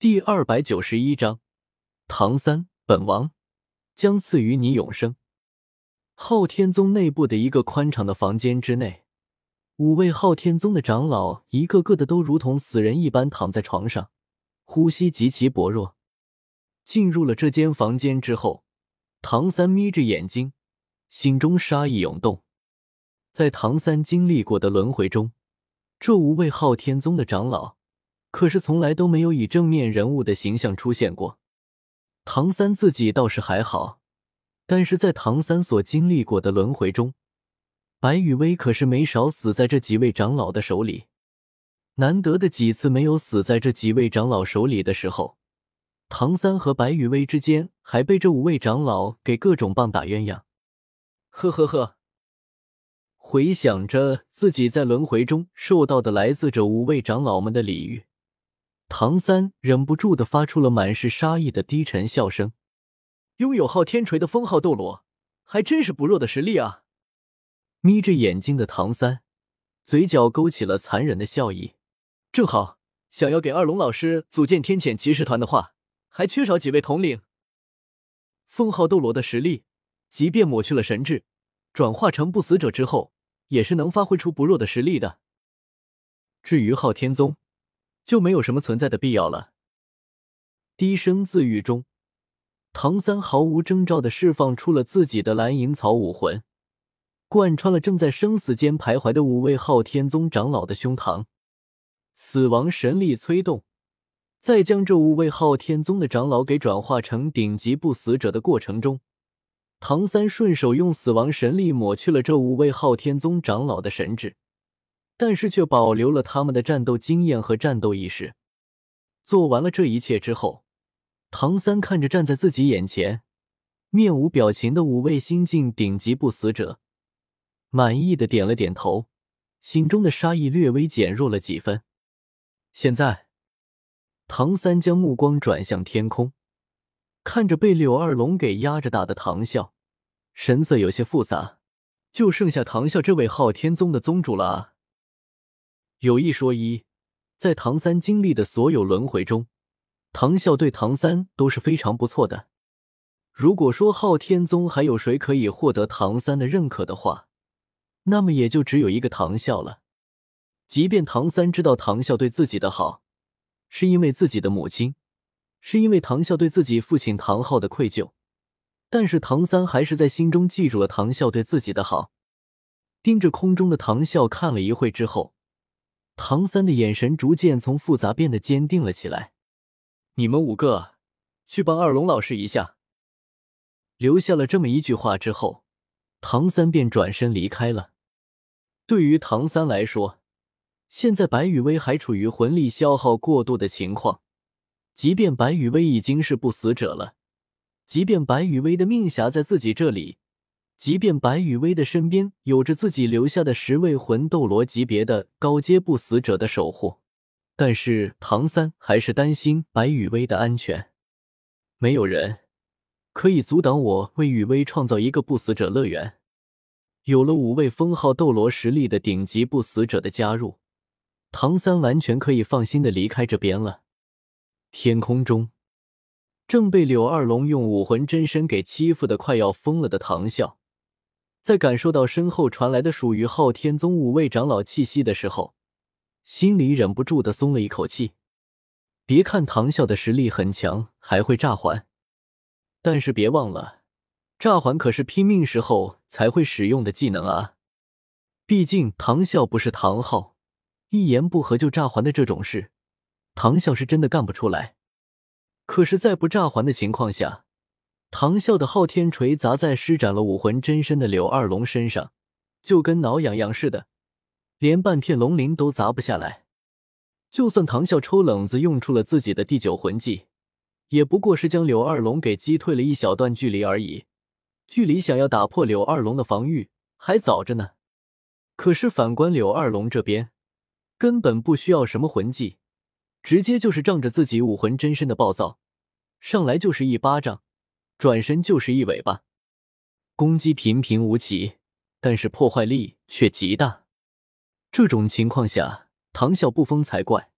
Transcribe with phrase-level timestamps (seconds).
[0.00, 1.40] 第二百九十一章，
[2.08, 3.32] 唐三，本王
[3.94, 5.14] 将赐予你永生。
[6.14, 9.04] 昊天宗内部的一个宽敞的房间之内，
[9.76, 14.10] 五位昊天宗的长老一个个的都如同死人一般躺在床上，
[14.64, 15.96] 呼吸极其薄弱。
[16.86, 18.64] 进入了这间房间之后，
[19.20, 20.54] 唐三眯着眼睛，
[21.10, 22.42] 心中杀意涌动。
[23.32, 25.32] 在唐三经历过的轮回中，
[25.98, 27.79] 这五位昊天宗的长老。
[28.30, 31.38] 可是从来都没有以正面人物的形象出现过。
[32.24, 34.00] 唐三自己倒是还好，
[34.66, 37.14] 但是在唐三所经历过的轮回中，
[37.98, 41.06] 白羽薇可是没少死在这几位长老的手里。
[41.96, 45.36] 难得的几次没有死在这几位长老手里的时候，
[46.08, 50.42] 唐三和白羽薇之间还被这五位长老给各种棒打鸳鸯。
[51.30, 51.96] 呵呵呵，
[53.16, 58.04] 回想着自己在轮回中受到的来自这五位长老们的礼遇。
[58.90, 62.52] 唐三忍不住的发出了满是杀意的低沉笑声。
[63.36, 65.04] 拥有昊天锤的封号斗罗，
[65.44, 66.82] 还真是不弱的实力啊！
[67.80, 69.22] 眯着眼睛的唐三，
[69.84, 71.76] 嘴角勾起了残忍的笑意。
[72.32, 72.78] 正好
[73.12, 75.72] 想要给二龙老师组建天谴骑士团的话，
[76.08, 77.22] 还缺少几位统领。
[78.48, 79.62] 封号斗罗的实力，
[80.10, 81.24] 即便抹去了神智，
[81.72, 83.12] 转化成不死者之后，
[83.48, 85.20] 也是能发挥出不弱的实力的。
[86.42, 87.36] 至于昊天宗，
[88.10, 89.52] 就没有什么存在的必要了。
[90.76, 91.84] 低声自语中，
[92.72, 96.42] 唐三毫无征兆的释放出了自己的蓝银草武魂，
[97.28, 101.26] 贯穿了正在生死间徘徊的五位昊天宗长老的胸膛。
[102.12, 103.62] 死亡神力催动，
[104.40, 108.98] 在将这五位昊天宗的长老给转化成顶级不死者的过程中，
[109.78, 114.34] 唐三顺手用死亡神力抹去了这五位昊天宗长老的神智。
[115.20, 118.36] 但是却保留了他们的战斗经验和战斗意识。
[119.22, 120.64] 做完了这一切之后，
[121.30, 123.20] 唐三看着站在自己眼前、
[123.90, 126.80] 面无表情的五位新晋顶级不死者，
[127.68, 129.08] 满意的点了点头，
[129.60, 131.82] 心中的杀意略微减弱了几分。
[132.72, 133.26] 现在，
[134.26, 136.32] 唐三将目光转向天空，
[137.22, 139.72] 看着被柳二龙给压着打的唐啸，
[140.32, 141.58] 神色有些复杂。
[142.10, 144.72] 就剩下唐啸这位昊天宗的宗主了啊！
[146.00, 146.84] 有一说一，
[147.36, 149.48] 在唐三经历的所有轮回中，
[150.14, 152.48] 唐啸对唐三都是非常不错的。
[153.34, 157.28] 如果说昊天宗还有谁可以获得唐三的认可的话，
[158.04, 159.80] 那么也就只有一个唐啸了。
[160.66, 163.02] 即便唐三知道唐啸对自己的好，
[163.68, 164.94] 是因为自己的母亲，
[165.60, 168.12] 是因为唐啸对自己父亲唐昊的愧疚，
[168.88, 172.10] 但是唐三还是在心中记住了唐啸对自己的好。
[173.02, 175.34] 盯着空中的唐啸看了一会之后。
[176.22, 179.32] 唐三的眼神逐渐从复杂变得坚定了起来。
[180.16, 180.96] 你们五个
[181.46, 182.76] 去帮二龙老师一下。
[183.96, 185.64] 留下了这么一句话之后，
[186.20, 187.92] 唐三便转身离开了。
[188.86, 190.18] 对于唐三来说，
[190.90, 194.20] 现在白羽薇还处于魂力消耗过度的情况。
[194.94, 197.14] 即便白羽薇已经是不死者了，
[197.86, 200.18] 即便白羽薇的命匣在自己这里。
[200.80, 206.96] 即便白羽薇的身边有着自己留下的十位魂斗罗级别的高阶不死者的守护，
[207.54, 210.88] 但是唐三还是担心白羽薇的安全。
[211.76, 212.38] 没有人
[213.12, 216.14] 可以阻挡我为羽薇创造一个不死者乐园。
[217.04, 220.60] 有了五位封号斗罗实力的顶级不死者的加入，
[221.30, 223.82] 唐三完全可以放心的离开这边了。
[224.72, 225.50] 天空中，
[226.48, 230.54] 正被柳二龙用武魂真身给欺负的快要疯了的唐啸。
[231.42, 235.54] 在感受到身后传来的属于昊天宗五位长老气息的时候，
[236.22, 238.12] 心里忍不住的松了一口气。
[239.06, 241.86] 别看唐啸的实力很强，还会炸环，
[242.82, 243.80] 但是别忘了，
[244.38, 247.54] 炸环可是拼命时候才会使用的技能啊！
[248.46, 250.36] 毕竟唐啸不是唐昊，
[250.90, 252.70] 一言不合就炸环的这种事，
[253.34, 254.76] 唐啸是真的干不出来。
[255.66, 257.44] 可是，在不炸环的情况下，
[258.10, 262.12] 唐啸的昊天锤砸在施展了武魂真身的柳二龙身上，
[262.60, 263.86] 就跟挠痒痒似的，
[264.58, 266.44] 连半片龙鳞都砸不下来。
[267.30, 270.26] 就算唐啸抽冷子用出了自己的第九魂技，
[270.88, 274.06] 也不过是将柳二龙给击退了一小段距离而已，
[274.66, 277.70] 距离想要打破柳二龙的防御还早着呢。
[278.56, 280.30] 可是反观柳二龙这边，
[280.98, 282.58] 根本不需要什么魂技，
[283.22, 285.60] 直接就是仗着自己武魂真身的暴躁，
[286.18, 287.42] 上来就是一巴掌。
[288.00, 289.24] 转身就是一尾巴，
[290.16, 291.56] 攻击平平无奇，
[292.00, 293.84] 但是破坏力却极大。
[294.72, 297.30] 这种情况下，唐啸不疯才怪。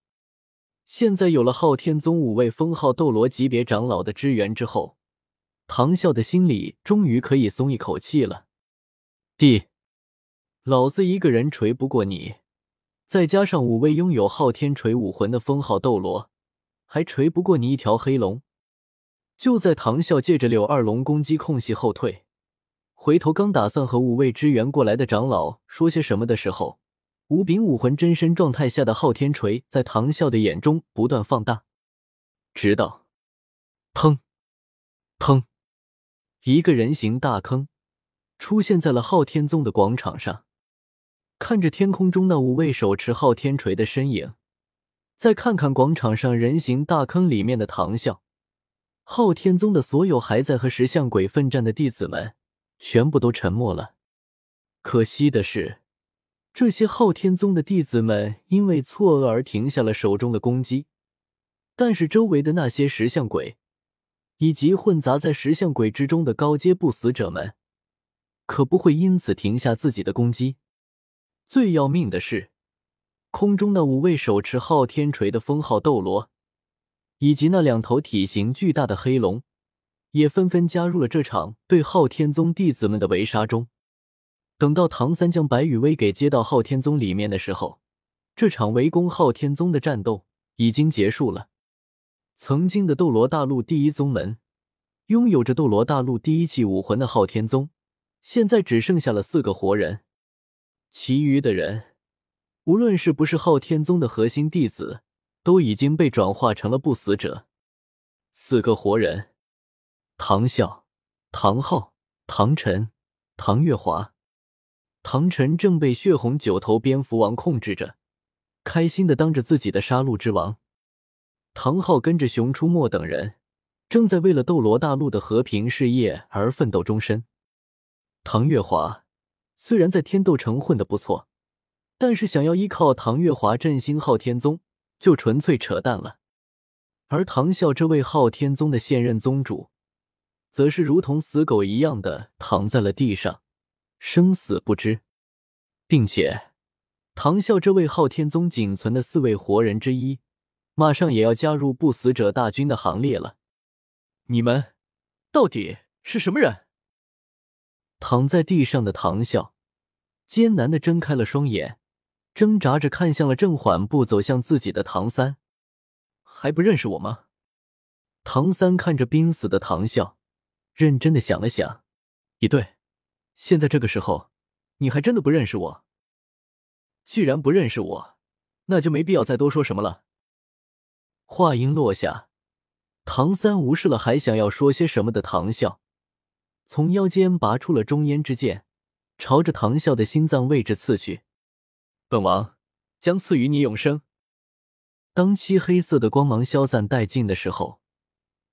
[0.86, 4.96] 现在有了昊天宗五位封号斗罗级别长老的支援之后，
[5.66, 8.46] 唐啸的心里终于可以松一口气了。
[9.36, 9.64] 弟，
[10.62, 12.36] 老子一个人锤不过你，
[13.04, 16.30] 再加上五位拥有昊天锤武魂的封号斗罗，
[16.86, 18.42] 还锤不过你一条黑龙。
[19.42, 22.22] 就在唐啸借着柳二龙攻击空隙后退。
[22.94, 26.78] 回头刚打算和五位支援过来的长老说些什么的时候，
[27.26, 31.64] 五柄武魂真身状态下的昊天锤在唐啸的眼中不断放大，
[32.54, 33.04] 直到
[33.92, 34.18] 砰
[35.18, 35.42] 砰，
[36.44, 37.66] 一个人形大坑
[38.38, 40.44] 出现在了昊天宗的广场上。
[41.40, 44.34] 看着天空中那五位手持昊天锤的身影，
[45.16, 48.20] 再看看广场上人形大坑里面的唐啸，
[49.02, 52.34] 昊天宗的所有还在和石像鬼奋战的弟子们。
[52.84, 53.94] 全部都沉默了。
[54.82, 55.82] 可惜的是，
[56.52, 60.86] 这些昊天宗的弟子们因为错愕而停下了手中的攻击。
[61.76, 63.56] 但是周围的那些石像鬼，
[64.38, 67.54] 以及混杂在石像鬼之中的高阶不死者们，
[68.46, 70.56] 可不会因此停下自己的攻击。
[71.46, 72.50] 最要命的是，
[73.30, 76.31] 空中那五位手持昊天锤的封号斗罗，
[77.22, 79.44] 以及那两头体型巨大的黑龙。
[80.10, 83.68] 也纷纷加入了这场对昊天宗弟子们的围杀中。
[84.58, 87.80] 等到唐三将白羽薇给接到昊天宗里面的时候，
[88.34, 90.26] 这场围攻昊天宗的战斗
[90.56, 91.48] 已经结束了。
[92.34, 94.36] 曾经的斗罗大陆第一宗门，
[95.06, 97.70] 拥有着斗罗大陆第一器武魂的昊天宗，
[98.20, 100.00] 现在只剩下了四个活人。
[100.90, 101.84] 其余的人，
[102.64, 105.00] 无论是不是昊天宗的核心弟子，
[105.42, 107.46] 都已经被转化成了不死者。
[108.32, 109.30] 四个活人。
[110.16, 110.82] 唐啸、
[111.32, 111.92] 唐昊、
[112.26, 112.90] 唐晨、
[113.36, 114.12] 唐月华，
[115.02, 117.96] 唐晨正被血红九头蝙蝠王控制着，
[118.62, 120.58] 开心的当着自己的杀戮之王。
[121.54, 123.34] 唐昊跟着熊出没等人，
[123.88, 127.24] 正在为了斗罗大陆的和平事业而奋斗终身。
[128.22, 129.04] 唐月华
[129.56, 131.26] 虽然在天斗城混得不错，
[131.98, 134.60] 但是想要依靠唐月华振兴昊天宗，
[135.02, 136.18] 就纯粹扯淡了。
[137.08, 139.68] 而唐啸这位昊天宗的现任宗主。
[140.52, 143.40] 则是如同死狗一样的躺在了地上，
[143.98, 145.00] 生死不知，
[145.86, 146.50] 并且
[147.14, 150.20] 唐啸这位昊天宗仅存的四位活人之一，
[150.74, 153.38] 马上也要加入不死者大军的行列了。
[154.24, 154.74] 你们
[155.30, 156.66] 到底是什么人？
[157.98, 159.52] 躺在地上的唐啸
[160.26, 161.78] 艰难的睁开了双眼，
[162.34, 165.36] 挣扎着看向了正缓步走向自己的唐三，
[166.22, 167.24] 还不认识我吗？
[168.24, 170.14] 唐三看着濒死的唐啸。
[170.74, 171.84] 认真的想了想，
[172.38, 172.76] 也对，
[173.34, 174.30] 现在这个时候，
[174.78, 175.84] 你还真的不认识我。
[177.04, 178.16] 既然不认识我，
[178.66, 180.04] 那就没必要再多说什么了。
[181.26, 182.30] 话音落下，
[183.04, 185.76] 唐三无视了还想要说些什么的唐啸，
[186.64, 188.64] 从腰间拔出了中烟之剑，
[189.18, 191.20] 朝着唐啸的心脏位置刺去。
[192.12, 192.58] 本王
[193.00, 194.02] 将赐予你永生。
[195.14, 197.80] 当漆黑色的光芒消散殆尽的时候。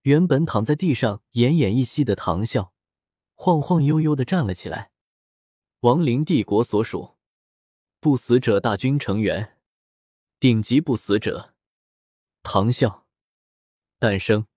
[0.04, 2.70] 原本躺在地上奄奄一息的唐啸，
[3.36, 4.92] 晃晃悠悠的站了起来。
[5.82, 7.18] 亡灵帝国所属
[8.00, 9.58] 不死者大军成员，
[10.40, 11.54] 顶级不死者
[12.42, 13.02] 唐啸
[14.00, 14.48] 诞生。